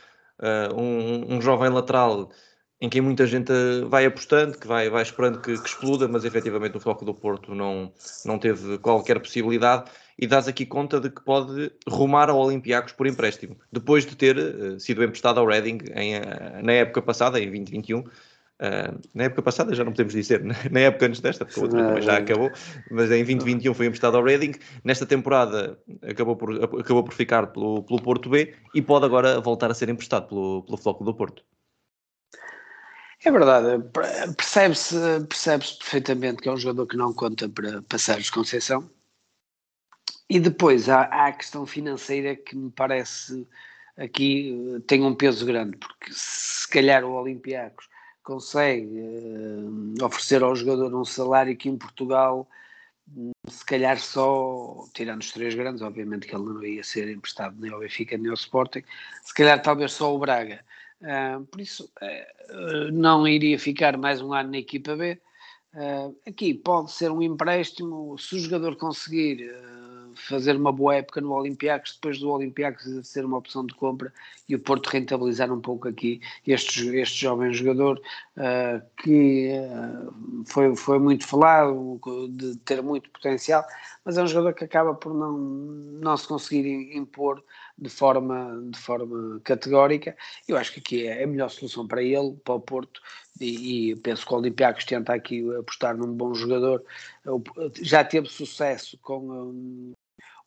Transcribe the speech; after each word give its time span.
uh, 0.41 0.75
um, 0.75 1.35
um, 1.35 1.41
jovem 1.41 1.69
lateral 1.69 2.31
em 2.81 2.89
quem 2.89 2.99
muita 2.99 3.27
gente 3.27 3.53
vai 3.87 4.05
apostando, 4.05 4.57
que 4.57 4.67
vai, 4.67 4.89
vai 4.89 5.03
esperando 5.03 5.39
que, 5.39 5.55
que 5.55 5.69
exploda, 5.69 6.07
mas 6.07 6.25
efetivamente 6.25 6.75
o 6.75 6.79
Futebol 6.79 7.13
do 7.13 7.19
Porto 7.21 7.53
não, 7.53 7.93
não 8.25 8.39
teve 8.39 8.79
qualquer 8.79 9.19
possibilidade 9.19 9.89
e 10.19 10.25
dás 10.25 10.47
aqui 10.47 10.65
conta 10.65 10.99
de 10.99 11.11
que 11.11 11.23
pode 11.23 11.71
rumar 11.87 12.29
ao 12.29 12.39
Olympiacos 12.39 12.91
por 12.91 13.05
empréstimo, 13.05 13.55
depois 13.71 14.03
de 14.03 14.15
ter 14.15 14.35
uh, 14.35 14.79
sido 14.79 15.03
emprestado 15.03 15.39
ao 15.39 15.45
Reading 15.45 15.77
em, 15.93 16.19
na 16.63 16.73
época 16.73 17.03
passada, 17.03 17.39
em 17.39 17.45
2021. 17.45 18.03
Uh, 18.63 18.65
eh, 18.65 18.93
na 19.13 19.23
época 19.25 19.41
passada 19.41 19.75
já 19.75 19.83
não 19.83 19.91
podemos 19.91 20.13
dizer, 20.13 20.41
na 20.71 20.79
época 20.79 21.07
antes 21.07 21.19
desta, 21.19 21.45
porque 21.45 21.59
a 21.59 21.63
outra 21.63 21.85
também 21.85 22.01
já 22.01 22.17
acabou, 22.17 22.49
mas 22.89 23.11
em 23.11 23.23
2021 23.25 23.73
foi 23.73 23.87
emprestado 23.87 24.15
ao 24.15 24.23
Reading. 24.23 24.53
Nesta 24.83 25.05
temporada 25.05 25.77
acabou 26.01 26.35
por, 26.35 26.63
acabou 26.63 27.03
por 27.03 27.13
ficar 27.13 27.47
pelo, 27.47 27.83
pelo 27.83 28.01
Porto 28.01 28.29
B 28.29 28.55
e 28.73 28.81
pode 28.81 29.05
agora 29.05 29.41
voltar 29.41 29.69
a 29.69 29.73
ser 29.73 29.89
emprestado 29.89 30.27
pelo, 30.27 30.63
pelo 30.63 30.77
Floco 30.77 31.03
do 31.03 31.13
Porto. 31.13 31.43
É 33.25 33.31
verdade, 33.31 33.83
percebe-se 34.35 34.95
percebe 35.29 35.63
perfeitamente 35.79 36.41
que 36.41 36.49
é 36.49 36.51
um 36.51 36.57
jogador 36.57 36.87
que 36.87 36.97
não 36.97 37.13
conta 37.13 37.47
para 37.47 37.81
Passares 37.83 38.29
Conceição, 38.29 38.89
e 40.29 40.39
depois 40.39 40.89
há, 40.89 41.03
há, 41.03 41.27
a 41.27 41.31
questão 41.31 41.65
financeira 41.65 42.35
que 42.35 42.55
me 42.55 42.71
parece 42.71 43.47
aqui 43.97 44.51
eh, 44.75 44.79
tem 44.87 45.03
um 45.03 45.15
peso 45.15 45.45
grande, 45.45 45.77
porque 45.77 46.11
se 46.11 46.67
calhar 46.69 47.03
o 47.03 47.13
Olympiacos 47.13 47.87
consegue 48.23 48.99
uh, 48.99 50.05
oferecer 50.05 50.41
ao 50.43 50.55
jogador 50.55 50.93
um 50.95 51.05
salário 51.05 51.55
que 51.55 51.69
em 51.69 51.77
Portugal 51.77 52.47
se 53.49 53.65
calhar 53.65 53.99
só, 53.99 54.85
tirando 54.93 55.21
os 55.21 55.31
três 55.31 55.53
grandes, 55.53 55.81
obviamente 55.81 56.25
que 56.25 56.33
ele 56.33 56.45
não 56.45 56.63
ia 56.63 56.83
ser 56.83 57.09
emprestado 57.09 57.59
nem 57.59 57.71
ao 57.71 57.79
Benfica 57.79 58.17
nem 58.17 58.29
ao 58.29 58.33
Sporting, 58.33 58.81
se 59.21 59.33
calhar 59.33 59.61
talvez 59.61 59.91
só 59.91 60.15
o 60.15 60.17
Braga. 60.17 60.63
Uh, 61.01 61.45
por 61.45 61.59
isso, 61.59 61.91
uh, 62.01 62.91
não 62.93 63.27
iria 63.27 63.59
ficar 63.59 63.97
mais 63.97 64.21
um 64.21 64.33
ano 64.33 64.51
na 64.51 64.57
equipa 64.57 64.95
B. 64.95 65.19
aqui 66.25 66.53
pode 66.53 66.91
ser 66.91 67.11
um 67.11 67.21
empréstimo, 67.21 68.17
se 68.17 68.35
o 68.35 68.39
jogador 68.39 68.77
conseguir 68.77 69.51
fazer 70.15 70.55
uma 70.55 70.71
boa 70.71 70.95
época 70.95 71.21
no 71.21 71.31
Olympiacos, 71.33 71.93
depois 71.93 72.19
do 72.19 72.29
Olympiacos 72.29 73.07
ser 73.07 73.25
uma 73.25 73.37
opção 73.37 73.65
de 73.65 73.73
compra 73.73 74.13
e 74.47 74.55
o 74.55 74.59
Porto 74.59 74.87
rentabilizar 74.87 75.51
um 75.51 75.61
pouco 75.61 75.87
aqui 75.87 76.21
este, 76.45 76.95
este 76.97 77.21
jovem 77.21 77.53
jogador 77.53 78.01
uh, 78.37 78.81
que 78.97 79.51
uh, 79.51 80.43
foi, 80.45 80.75
foi 80.75 80.99
muito 80.99 81.25
falado, 81.25 81.99
de 82.29 82.57
ter 82.57 82.81
muito 82.81 83.09
potencial, 83.09 83.65
mas 84.03 84.17
é 84.17 84.23
um 84.23 84.27
jogador 84.27 84.53
que 84.53 84.65
acaba 84.65 84.93
por 84.93 85.13
não, 85.13 85.37
não 85.37 86.17
se 86.17 86.27
conseguir 86.27 86.95
impor 86.95 87.43
de 87.77 87.89
forma, 87.89 88.61
de 88.69 88.77
forma 88.77 89.39
categórica. 89.43 90.15
Eu 90.47 90.57
acho 90.57 90.73
que 90.73 90.79
aqui 90.79 91.07
é 91.07 91.23
a 91.23 91.27
melhor 91.27 91.49
solução 91.49 91.87
para 91.87 92.03
ele, 92.03 92.35
para 92.43 92.55
o 92.55 92.59
Porto, 92.59 93.01
e, 93.39 93.91
e 93.91 93.95
penso 93.97 94.25
que 94.25 94.33
o 94.33 94.37
Olympiacos 94.37 94.85
tenta 94.85 95.13
aqui 95.13 95.43
apostar 95.55 95.97
num 95.97 96.13
bom 96.13 96.33
jogador. 96.33 96.83
Já 97.81 98.03
teve 98.03 98.29
sucesso 98.29 98.97
com 99.01 99.93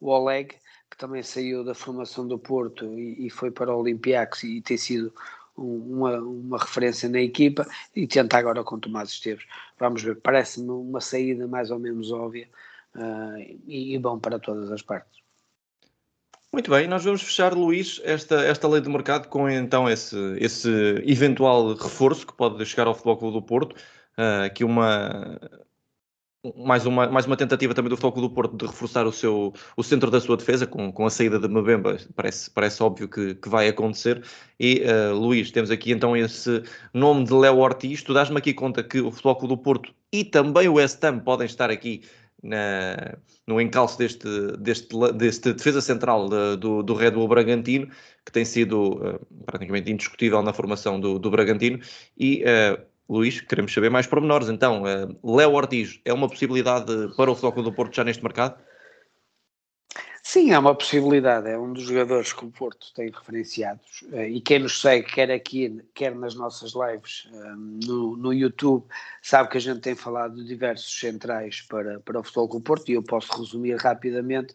o 0.00 0.10
Oleg, 0.10 0.54
que 0.90 0.96
também 0.96 1.22
saiu 1.22 1.64
da 1.64 1.74
formação 1.74 2.26
do 2.26 2.38
Porto 2.38 2.84
e, 2.98 3.26
e 3.26 3.30
foi 3.30 3.50
para 3.50 3.74
o 3.74 3.80
Olympiacos 3.80 4.42
e, 4.44 4.60
tem 4.60 4.76
sido 4.76 5.12
uma, 5.56 6.18
uma 6.18 6.58
referência 6.58 7.08
na 7.08 7.20
equipa 7.20 7.66
e 7.94 8.06
tenta 8.06 8.36
agora 8.36 8.62
com 8.62 8.78
Tomás 8.78 9.10
Esteves. 9.10 9.46
Vamos 9.78 10.02
ver, 10.02 10.16
parece-me 10.16 10.70
uma 10.70 11.00
saída 11.00 11.46
mais 11.46 11.70
ou 11.70 11.78
menos 11.78 12.12
óbvia 12.12 12.48
uh, 12.94 13.38
e, 13.66 13.94
e 13.94 13.98
bom 13.98 14.18
para 14.18 14.38
todas 14.38 14.70
as 14.70 14.82
partes. 14.82 15.16
Muito 16.52 16.70
bem, 16.70 16.86
nós 16.86 17.04
vamos 17.04 17.22
fechar, 17.22 17.52
Luís, 17.52 18.00
esta, 18.04 18.42
esta 18.42 18.68
lei 18.68 18.80
de 18.80 18.88
mercado 18.88 19.28
com 19.28 19.48
então 19.48 19.88
esse, 19.88 20.16
esse 20.38 20.70
eventual 21.04 21.74
reforço 21.74 22.26
que 22.26 22.32
pode 22.32 22.64
chegar 22.64 22.86
ao 22.86 22.94
Futebol 22.94 23.16
Clube 23.18 23.34
do 23.34 23.42
Porto, 23.42 23.72
uh, 23.72 24.44
aqui 24.46 24.64
uma, 24.64 25.38
mais 26.56 26.86
uma, 26.86 27.08
mais 27.08 27.26
uma 27.26 27.36
tentativa 27.36 27.74
também 27.74 27.88
do 27.88 27.96
Futebol 27.96 28.28
do 28.28 28.34
Porto 28.34 28.56
de 28.56 28.66
reforçar 28.66 29.06
o, 29.06 29.12
seu, 29.12 29.52
o 29.76 29.82
centro 29.82 30.10
da 30.10 30.20
sua 30.20 30.36
defesa 30.36 30.66
com, 30.66 30.92
com 30.92 31.06
a 31.06 31.10
saída 31.10 31.38
de 31.38 31.48
Mabemba, 31.48 31.96
parece, 32.14 32.50
parece 32.50 32.82
óbvio 32.82 33.08
que, 33.08 33.34
que 33.34 33.48
vai 33.48 33.68
acontecer. 33.68 34.22
E 34.58 34.82
uh, 34.82 35.14
Luís, 35.14 35.50
temos 35.50 35.70
aqui 35.70 35.92
então 35.92 36.16
esse 36.16 36.62
nome 36.92 37.24
de 37.24 37.32
Léo 37.32 37.58
Ortiz. 37.58 38.02
Tu 38.02 38.12
dás-me 38.12 38.38
aqui 38.38 38.52
conta 38.52 38.82
que 38.82 39.00
o 39.00 39.10
Futebol 39.10 39.48
do 39.48 39.56
Porto 39.56 39.94
e 40.12 40.24
também 40.24 40.68
o 40.68 40.74
West 40.74 41.02
Ham 41.04 41.20
podem 41.20 41.46
estar 41.46 41.70
aqui 41.70 42.02
na, 42.42 43.16
no 43.46 43.60
encalço 43.60 43.98
deste, 43.98 44.28
deste, 44.58 44.88
deste 45.14 45.52
defesa 45.52 45.80
central 45.80 46.28
de, 46.28 46.56
do, 46.56 46.82
do 46.82 46.94
Red 46.94 47.12
Bull 47.12 47.28
Bragantino, 47.28 47.88
que 48.24 48.32
tem 48.32 48.44
sido 48.44 48.94
uh, 48.94 49.26
praticamente 49.44 49.90
indiscutível 49.90 50.42
na 50.42 50.52
formação 50.52 51.00
do, 51.00 51.18
do 51.18 51.30
Bragantino. 51.30 51.80
E, 52.16 52.44
uh, 52.44 52.95
Luís, 53.08 53.40
queremos 53.40 53.72
saber 53.72 53.90
mais 53.90 54.06
pormenores. 54.06 54.48
Então, 54.48 54.82
uh, 54.82 55.36
Léo 55.36 55.52
Ortiz 55.52 56.00
é 56.04 56.12
uma 56.12 56.28
possibilidade 56.28 56.92
para 57.16 57.30
o 57.30 57.34
Futebol 57.34 57.64
do 57.64 57.72
Porto 57.72 57.94
já 57.94 58.04
neste 58.04 58.22
mercado? 58.22 58.60
Sim, 60.28 60.50
é 60.50 60.58
uma 60.58 60.74
possibilidade. 60.74 61.48
É 61.48 61.56
um 61.56 61.72
dos 61.72 61.84
jogadores 61.84 62.32
que 62.32 62.44
o 62.44 62.50
Porto 62.50 62.92
tem 62.94 63.10
referenciados. 63.10 64.02
Eh, 64.12 64.30
e 64.30 64.40
quem 64.40 64.58
nos 64.58 64.80
segue, 64.80 65.06
quer 65.06 65.30
aqui, 65.30 65.80
quer 65.94 66.16
nas 66.16 66.34
nossas 66.34 66.72
lives 66.74 67.28
eh, 67.32 67.54
no, 67.86 68.16
no 68.16 68.34
YouTube, 68.34 68.84
sabe 69.22 69.48
que 69.50 69.56
a 69.56 69.60
gente 69.60 69.82
tem 69.82 69.94
falado 69.94 70.34
de 70.34 70.44
diversos 70.44 70.98
centrais 70.98 71.62
para, 71.62 72.00
para 72.00 72.18
o 72.18 72.24
futebol 72.24 72.48
com 72.48 72.58
o 72.58 72.60
Porto. 72.60 72.88
E 72.88 72.94
eu 72.94 73.04
posso 73.04 73.32
resumir 73.38 73.76
rapidamente: 73.76 74.52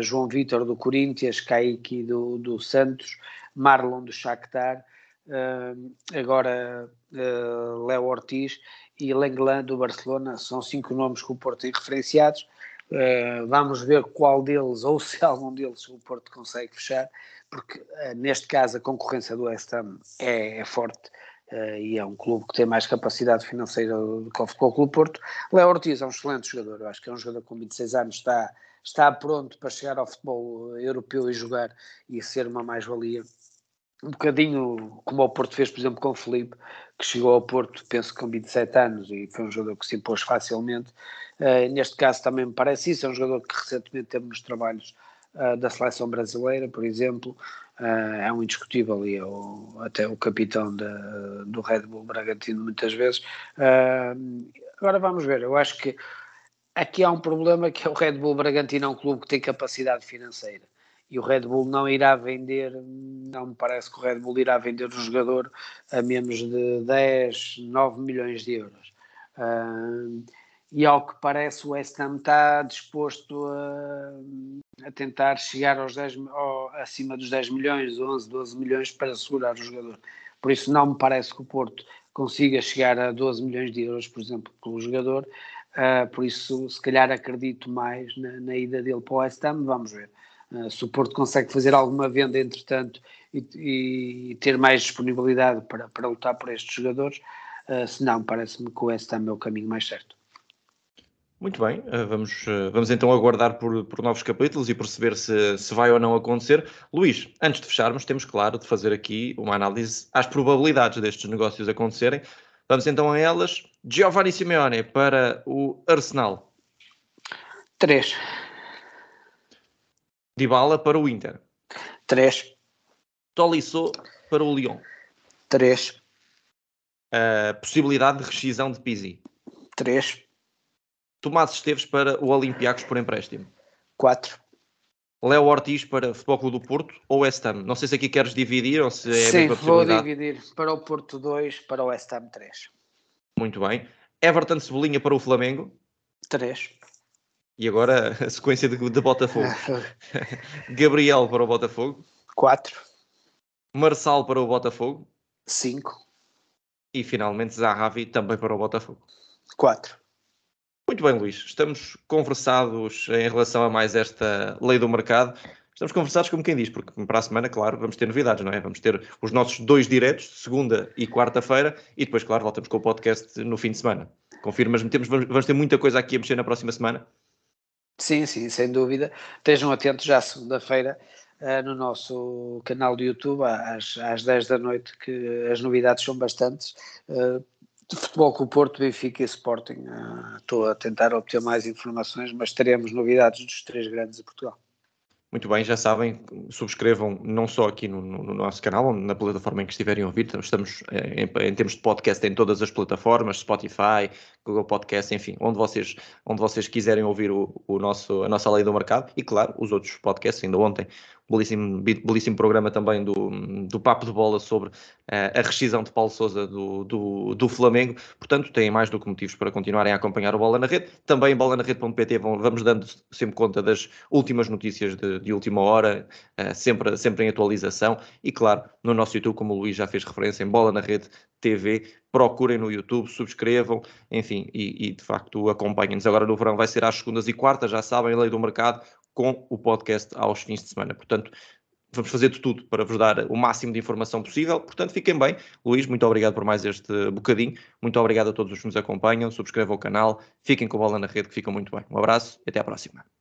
João 0.00 0.26
Vitor 0.26 0.64
do 0.64 0.74
Corinthians, 0.74 1.40
Kaique 1.40 2.02
do, 2.02 2.36
do 2.38 2.58
Santos, 2.58 3.18
Marlon 3.54 4.02
do 4.02 4.12
Shakhtar, 4.12 4.84
agora 6.14 6.90
uh, 7.12 7.86
Léo 7.86 8.04
Ortiz 8.04 8.58
e 8.98 9.12
Lenglan 9.12 9.64
do 9.64 9.76
Barcelona. 9.76 10.36
São 10.36 10.62
cinco 10.62 10.94
nomes 10.94 11.22
que 11.22 11.32
o 11.32 11.36
Porto 11.36 11.60
tem 11.60 11.72
referenciados 11.74 12.46
Uh, 12.90 13.46
vamos 13.46 13.82
ver 13.82 14.02
qual 14.02 14.42
deles, 14.42 14.82
ou 14.82 14.98
se 14.98 15.22
algum 15.22 15.52
deles, 15.52 15.86
o 15.88 15.98
Porto 15.98 16.32
consegue 16.32 16.74
fechar, 16.74 17.08
porque 17.50 17.78
uh, 17.78 18.14
neste 18.16 18.46
caso 18.46 18.78
a 18.78 18.80
concorrência 18.80 19.36
do 19.36 19.42
West 19.42 19.72
Ham 19.74 19.98
é, 20.18 20.60
é 20.60 20.64
forte 20.64 21.10
e 21.78 21.96
é 21.96 22.04
um 22.04 22.14
clube 22.14 22.44
que 22.46 22.56
tem 22.56 22.66
mais 22.66 22.86
capacidade 22.86 23.46
financeira 23.46 23.96
do 23.96 24.30
que 24.34 24.42
o 24.42 24.46
Futebol 24.46 24.74
Clube 24.74 24.92
Porto. 24.92 25.18
Léo 25.50 25.68
Ortiz 25.68 26.02
é 26.02 26.04
um 26.04 26.10
excelente 26.10 26.46
jogador, 26.46 26.82
eu 26.82 26.88
acho 26.88 27.00
que 27.00 27.08
é 27.08 27.12
um 27.12 27.16
jogador 27.16 27.40
com 27.40 27.58
26 27.58 27.94
anos, 27.94 28.16
está, 28.16 28.54
está 28.84 29.10
pronto 29.10 29.56
para 29.58 29.70
chegar 29.70 29.98
ao 29.98 30.06
futebol 30.06 30.78
europeu 30.78 31.30
e 31.30 31.32
jogar 31.32 31.74
e 32.06 32.22
ser 32.22 32.46
uma 32.46 32.62
mais-valia. 32.62 33.22
Um 34.02 34.10
bocadinho 34.10 35.00
como 35.04 35.22
o 35.22 35.28
Porto 35.28 35.56
fez, 35.56 35.70
por 35.70 35.80
exemplo, 35.80 36.00
com 36.00 36.10
o 36.10 36.14
Felipe, 36.14 36.56
que 36.98 37.04
chegou 37.04 37.32
ao 37.32 37.42
Porto, 37.42 37.84
penso 37.88 38.14
com 38.14 38.28
27 38.28 38.78
anos, 38.78 39.10
e 39.10 39.28
foi 39.28 39.46
um 39.46 39.50
jogador 39.50 39.76
que 39.76 39.86
se 39.86 39.96
impôs 39.96 40.22
facilmente. 40.22 40.92
Uh, 41.40 41.68
neste 41.72 41.96
caso 41.96 42.22
também 42.22 42.46
me 42.46 42.52
parece 42.52 42.90
isso, 42.90 43.06
é 43.06 43.08
um 43.08 43.14
jogador 43.14 43.40
que 43.46 43.54
recentemente 43.54 44.08
temos 44.08 44.28
nos 44.28 44.40
trabalhos 44.40 44.94
uh, 45.34 45.56
da 45.56 45.70
seleção 45.70 46.08
brasileira, 46.08 46.68
por 46.68 46.84
exemplo, 46.84 47.36
uh, 47.80 47.84
é 47.84 48.32
um 48.32 48.42
indiscutível 48.42 49.06
e 49.06 49.16
é 49.16 49.24
o, 49.24 49.76
até 49.80 50.06
o 50.06 50.16
capitão 50.16 50.74
de, 50.74 50.84
do 51.46 51.60
Red 51.60 51.82
Bull 51.82 52.04
Bragantino 52.04 52.62
muitas 52.62 52.92
vezes. 52.92 53.22
agora 54.80 54.98
vamos 54.98 55.24
ver, 55.24 55.42
eu 55.42 55.56
acho 55.56 55.78
que 55.78 55.96
aqui 56.74 57.04
há 57.04 57.10
um 57.10 57.20
problema 57.20 57.70
que 57.70 57.86
é 57.86 57.90
o 57.90 57.94
Red 57.94 58.12
Bull 58.12 58.34
Bragantino 58.34 58.86
é 58.86 58.88
um 58.88 58.94
clube 58.94 59.22
que 59.22 59.28
tem 59.28 59.40
capacidade 59.40 60.04
financeira 60.04 60.64
e 61.10 61.18
o 61.18 61.22
Red 61.22 61.40
Bull 61.40 61.64
não 61.64 61.88
irá 61.88 62.16
vender, 62.16 62.72
não 62.82 63.46
me 63.46 63.54
parece 63.54 63.90
que 63.90 63.98
o 63.98 64.02
Red 64.02 64.18
Bull 64.18 64.38
irá 64.38 64.58
vender 64.58 64.86
o 64.86 65.00
jogador 65.00 65.50
a 65.90 66.02
menos 66.02 66.38
de 66.38 66.80
10, 66.84 67.56
9 67.60 68.00
milhões 68.00 68.42
de 68.42 68.54
euros. 68.54 68.92
Uh, 69.36 70.24
e 70.70 70.84
ao 70.84 71.06
que 71.06 71.14
parece 71.20 71.66
o 71.66 71.70
West 71.70 71.98
Ham 71.98 72.16
está 72.16 72.62
disposto 72.62 73.46
a, 73.46 74.86
a 74.86 74.90
tentar 74.92 75.36
chegar 75.36 75.78
aos 75.78 75.94
10, 75.94 76.18
ao, 76.28 76.68
acima 76.76 77.16
dos 77.16 77.30
10 77.30 77.50
milhões, 77.50 77.98
11, 77.98 78.28
12 78.28 78.58
milhões 78.58 78.90
para 78.90 79.14
segurar 79.14 79.54
o 79.54 79.62
jogador. 79.62 79.98
Por 80.42 80.52
isso 80.52 80.70
não 80.70 80.86
me 80.86 80.98
parece 80.98 81.34
que 81.34 81.40
o 81.40 81.44
Porto 81.44 81.84
consiga 82.12 82.60
chegar 82.60 82.98
a 82.98 83.12
12 83.12 83.42
milhões 83.42 83.72
de 83.72 83.82
euros, 83.82 84.06
por 84.06 84.20
exemplo, 84.20 84.52
pelo 84.62 84.80
jogador. 84.80 85.26
Uh, 85.74 86.08
por 86.10 86.24
isso, 86.24 86.68
se 86.68 86.80
calhar 86.80 87.10
acredito 87.10 87.70
mais 87.70 88.16
na, 88.16 88.32
na, 88.40 88.56
ida 88.56 88.82
dele 88.82 89.00
para 89.00 89.14
o 89.14 89.18
West 89.18 89.44
Ham, 89.44 89.64
vamos 89.64 89.92
ver. 89.92 90.10
Uh, 90.52 90.70
se 90.70 90.84
o 90.84 90.88
Porto 90.88 91.14
consegue 91.14 91.52
fazer 91.52 91.74
alguma 91.74 92.08
venda, 92.08 92.38
entretanto, 92.38 93.00
e, 93.32 94.30
e 94.30 94.34
ter 94.36 94.56
mais 94.56 94.82
disponibilidade 94.82 95.66
para, 95.66 95.88
para 95.88 96.08
lutar 96.08 96.34
por 96.36 96.50
estes 96.50 96.74
jogadores, 96.74 97.20
uh, 97.68 97.86
se 97.86 98.02
não, 98.04 98.22
parece-me 98.22 98.70
que 98.70 98.82
o 98.82 98.86
West 98.86 99.12
Ham 99.12 99.26
é 99.28 99.32
o 99.32 99.36
caminho 99.36 99.68
mais 99.68 99.86
certo. 99.86 100.18
Muito 101.40 101.64
bem, 101.64 101.84
eh, 101.86 102.04
vamos, 102.04 102.44
eh, 102.48 102.68
vamos 102.70 102.90
então 102.90 103.12
aguardar 103.12 103.58
por, 103.58 103.84
por 103.84 104.02
novos 104.02 104.24
capítulos 104.24 104.68
e 104.68 104.74
perceber 104.74 105.16
se, 105.16 105.56
se 105.56 105.72
vai 105.72 105.92
ou 105.92 106.00
não 106.00 106.16
acontecer. 106.16 106.68
Luís, 106.92 107.28
antes 107.40 107.60
de 107.60 107.68
fecharmos, 107.68 108.04
temos 108.04 108.24
claro 108.24 108.58
de 108.58 108.66
fazer 108.66 108.92
aqui 108.92 109.36
uma 109.38 109.54
análise 109.54 110.08
às 110.12 110.26
probabilidades 110.26 111.00
destes 111.00 111.30
negócios 111.30 111.68
acontecerem. 111.68 112.22
Vamos 112.68 112.88
então 112.88 113.12
a 113.12 113.18
elas. 113.18 113.62
Giovanni 113.84 114.32
Simeone 114.32 114.82
para 114.82 115.40
o 115.46 115.80
Arsenal. 115.86 116.52
3. 117.78 118.16
Dybala 120.38 120.78
para 120.78 120.96
o 120.96 121.08
Inter. 121.08 121.40
3. 122.06 122.54
Tolisso 123.34 123.90
para 124.30 124.42
o 124.42 124.54
Lyon. 124.54 124.78
3. 125.48 126.00
A 127.10 127.54
possibilidade 127.54 128.18
de 128.18 128.24
rescisão 128.24 128.70
de 128.70 128.80
Pizzi. 128.80 129.20
3. 129.76 130.22
Tomás 131.20 131.50
Esteves 131.50 131.84
para 131.84 132.22
o 132.24 132.28
Olympiacos 132.28 132.84
por 132.84 132.96
empréstimo. 132.96 133.52
4. 133.96 134.38
Léo 135.20 135.44
Ortiz 135.46 135.84
para 135.84 136.14
Futebol 136.14 136.38
Clube 136.38 136.60
do 136.60 136.64
Porto 136.64 136.94
ou 137.08 137.20
West 137.20 137.44
Ham? 137.44 137.64
Não 137.64 137.74
sei 137.74 137.88
se 137.88 137.96
aqui 137.96 138.08
queres 138.08 138.32
dividir 138.32 138.80
ou 138.80 138.92
se 138.92 139.10
é 139.10 139.14
Sim, 139.14 139.36
a 139.38 139.48
mesma 139.48 139.54
vou 139.56 139.84
dividir. 139.84 140.40
Para 140.54 140.72
o 140.72 140.78
Porto 140.78 141.18
2, 141.18 141.58
para 141.60 141.82
o 141.82 141.86
West 141.86 142.12
Ham 142.12 142.28
3. 142.28 142.70
Muito 143.36 143.58
bem. 143.58 143.88
Everton 144.22 144.60
Cebolinha 144.60 145.00
para 145.00 145.12
o 145.14 145.18
Flamengo. 145.18 145.76
3. 146.28 146.77
E 147.58 147.68
agora 147.68 148.16
a 148.24 148.30
sequência 148.30 148.68
de, 148.68 148.76
de 148.76 149.00
Botafogo. 149.00 149.48
Gabriel 150.70 151.28
para 151.28 151.42
o 151.42 151.46
Botafogo. 151.46 152.04
4. 152.36 152.80
Marçal 153.74 154.24
para 154.24 154.40
o 154.40 154.46
Botafogo. 154.46 155.08
5. 155.46 155.92
E 156.94 157.02
finalmente 157.02 157.54
Zahavi 157.54 158.06
também 158.06 158.38
para 158.38 158.54
o 158.54 158.58
Botafogo. 158.58 159.02
4. 159.56 159.96
Muito 160.88 161.04
bem, 161.04 161.18
Luís. 161.18 161.36
Estamos 161.36 161.96
conversados 162.06 163.08
em 163.08 163.28
relação 163.28 163.64
a 163.64 163.68
mais 163.68 163.94
esta 163.94 164.56
lei 164.60 164.78
do 164.78 164.88
mercado. 164.88 165.38
Estamos 165.74 165.92
conversados 165.92 166.30
como 166.30 166.42
quem 166.42 166.56
diz, 166.56 166.70
porque 166.70 166.92
para 167.04 167.18
a 167.18 167.22
semana, 167.22 167.48
claro, 167.48 167.78
vamos 167.78 167.94
ter 167.94 168.06
novidades, 168.06 168.44
não 168.44 168.50
é? 168.50 168.60
Vamos 168.60 168.80
ter 168.80 169.00
os 169.20 169.30
nossos 169.30 169.60
dois 169.60 169.86
diretos, 169.86 170.42
segunda 170.42 170.92
e 170.96 171.06
quarta-feira, 171.06 171.76
e 171.96 172.04
depois, 172.04 172.24
claro, 172.24 172.42
voltamos 172.42 172.68
com 172.68 172.78
o 172.78 172.80
podcast 172.80 173.38
no 173.44 173.56
fim 173.56 173.70
de 173.70 173.78
semana. 173.78 174.10
Confirmas-me, 174.42 174.90
temos, 174.90 175.06
vamos 175.06 175.46
ter 175.46 175.52
muita 175.52 175.78
coisa 175.78 175.98
aqui 175.98 176.16
a 176.16 176.18
mexer 176.18 176.36
na 176.36 176.42
próxima 176.42 176.72
semana? 176.72 177.06
Sim, 177.98 178.26
sim, 178.26 178.48
sem 178.48 178.70
dúvida. 178.70 179.12
Estejam 179.38 179.72
atentos 179.72 180.04
já 180.04 180.20
segunda-feira 180.20 180.98
uh, 181.40 181.62
no 181.64 181.74
nosso 181.74 182.62
canal 182.64 182.96
do 182.96 183.02
YouTube, 183.02 183.42
às, 183.44 183.98
às 183.98 184.22
10 184.22 184.46
da 184.46 184.58
noite, 184.58 184.96
que 184.98 185.48
as 185.50 185.60
novidades 185.60 186.04
são 186.04 186.16
bastantes. 186.16 186.74
Uh, 187.08 187.44
de 187.90 187.96
futebol 187.96 188.32
com 188.34 188.44
o 188.44 188.48
Porto, 188.48 188.80
Benfica 188.80 189.22
e 189.22 189.26
Sporting. 189.26 189.80
Uh, 189.88 190.36
estou 190.36 190.66
a 190.66 190.74
tentar 190.74 191.12
obter 191.14 191.40
mais 191.40 191.66
informações, 191.66 192.32
mas 192.32 192.52
teremos 192.52 192.92
novidades 192.92 193.44
dos 193.44 193.62
três 193.64 193.88
grandes 193.88 194.18
de 194.18 194.24
Portugal. 194.24 194.58
Muito 195.30 195.46
bem, 195.46 195.62
já 195.62 195.76
sabem, 195.76 196.18
subscrevam 196.48 197.20
não 197.22 197.46
só 197.46 197.68
aqui 197.68 197.86
no, 197.86 198.00
no, 198.00 198.32
nosso 198.32 198.62
canal, 198.62 198.94
na 198.94 199.14
plataforma 199.14 199.62
em 199.62 199.66
que 199.66 199.72
estiverem 199.72 200.02
a 200.02 200.06
ouvir, 200.06 200.24
estamos 200.24 200.82
eh, 200.90 201.24
em, 201.24 201.46
em, 201.46 201.54
termos 201.54 201.74
de 201.74 201.80
podcast 201.80 202.26
em 202.26 202.34
todas 202.34 202.62
as 202.62 202.70
plataformas, 202.70 203.40
Spotify, 203.40 204.08
Google 204.42 204.64
Podcast, 204.64 205.14
enfim, 205.14 205.36
onde 205.38 205.58
vocês, 205.58 205.96
onde 206.24 206.40
vocês 206.40 206.66
quiserem 206.66 207.04
ouvir 207.04 207.30
o, 207.30 207.62
o 207.66 207.78
nosso, 207.78 208.22
a 208.22 208.28
nossa 208.28 208.50
lei 208.50 208.64
do 208.64 208.72
mercado 208.72 209.12
e, 209.18 209.22
claro, 209.22 209.52
os 209.58 209.70
outros 209.70 209.98
podcasts, 209.98 210.42
ainda 210.42 210.56
ontem 210.56 210.86
belíssimo, 211.28 211.82
belíssimo 211.82 212.36
programa 212.36 212.70
também 212.70 213.04
do, 213.04 213.30
do 213.66 213.78
Papo 213.78 214.06
de 214.06 214.12
Bola 214.12 214.40
sobre 214.40 214.68
uh, 214.68 214.72
a 215.34 215.42
rescisão 215.42 215.82
de 215.82 215.92
Paulo 215.92 216.10
Sousa 216.10 216.46
do, 216.46 216.84
do, 216.84 217.34
do, 217.34 217.48
Flamengo. 217.48 217.96
Portanto, 218.18 218.52
têm 218.52 218.70
mais 218.70 218.88
do 218.88 218.98
que 218.98 219.08
motivos 219.08 219.34
para 219.34 219.50
continuarem 219.50 219.92
a 219.92 219.96
acompanhar 219.96 220.34
o 220.34 220.38
Bola 220.38 220.58
na 220.58 220.66
Rede. 220.66 220.86
Também 221.04 221.36
bola 221.36 221.56
na 221.56 221.62
rede.pt 221.62 222.18
vamos 222.18 222.62
dando 222.62 222.86
sempre 223.10 223.34
conta 223.34 223.62
das 223.62 223.88
últimas 224.10 224.48
notícias 224.48 224.96
de, 224.96 225.20
de 225.20 225.32
última 225.32 225.60
hora, 225.60 226.08
uh, 226.40 226.54
sempre, 226.54 226.96
sempre 226.96 227.26
em 227.26 227.28
atualização. 227.28 227.98
E 228.24 228.32
claro, 228.32 228.62
no 228.82 228.94
nosso 228.94 229.16
YouTube, 229.16 229.36
como 229.36 229.54
o 229.54 229.58
Luís 229.58 229.76
já 229.76 229.86
fez 229.86 230.04
referência, 230.04 230.42
em 230.42 230.48
Bola 230.48 230.72
na 230.72 230.80
Rede 230.80 231.08
TV, 231.40 231.86
procurem 232.10 232.58
no 232.58 232.70
YouTube, 232.70 233.08
subscrevam, 233.08 233.82
enfim, 234.10 234.48
e, 234.52 234.88
e 234.88 234.92
de 234.92 235.04
facto 235.04 235.48
acompanhem-nos. 235.48 236.06
Agora 236.06 236.26
no 236.26 236.36
verão 236.36 236.56
vai 236.56 236.66
ser 236.66 236.84
às 236.84 236.96
segundas 236.96 237.28
e 237.28 237.32
quartas, 237.32 237.70
já 237.70 237.82
sabem, 237.82 238.16
lei 238.16 238.30
do 238.30 238.38
mercado, 238.38 238.82
com 239.18 239.44
o 239.50 239.58
podcast 239.58 240.14
aos 240.14 240.44
fins 240.44 240.62
de 240.62 240.68
semana. 240.68 240.94
Portanto, 240.94 241.32
vamos 241.92 242.08
fazer 242.08 242.28
de 242.28 242.38
tudo 242.38 242.64
para 242.68 242.84
vos 242.84 242.96
dar 242.96 243.28
o 243.28 243.36
máximo 243.36 243.72
de 243.72 243.78
informação 243.80 244.22
possível. 244.22 244.60
Portanto, 244.60 244.92
fiquem 244.92 245.18
bem. 245.18 245.36
Luís, 245.66 245.86
muito 245.86 246.06
obrigado 246.06 246.34
por 246.34 246.44
mais 246.44 246.64
este 246.64 247.10
bocadinho. 247.10 247.54
Muito 247.82 247.98
obrigado 247.98 248.30
a 248.30 248.32
todos 248.32 248.52
os 248.52 248.60
que 248.60 248.66
nos 248.66 248.76
acompanham. 248.76 249.28
Subscrevam 249.28 249.74
o 249.74 249.78
canal. 249.78 250.20
Fiquem 250.44 250.68
com 250.68 250.76
a 250.76 250.80
bola 250.86 251.00
na 251.00 251.08
rede, 251.08 251.26
que 251.26 251.34
ficam 251.34 251.52
muito 251.52 251.74
bem. 251.74 251.84
Um 251.90 251.98
abraço 251.98 252.38
e 252.46 252.50
até 252.50 252.60
à 252.60 252.64
próxima. 252.64 253.17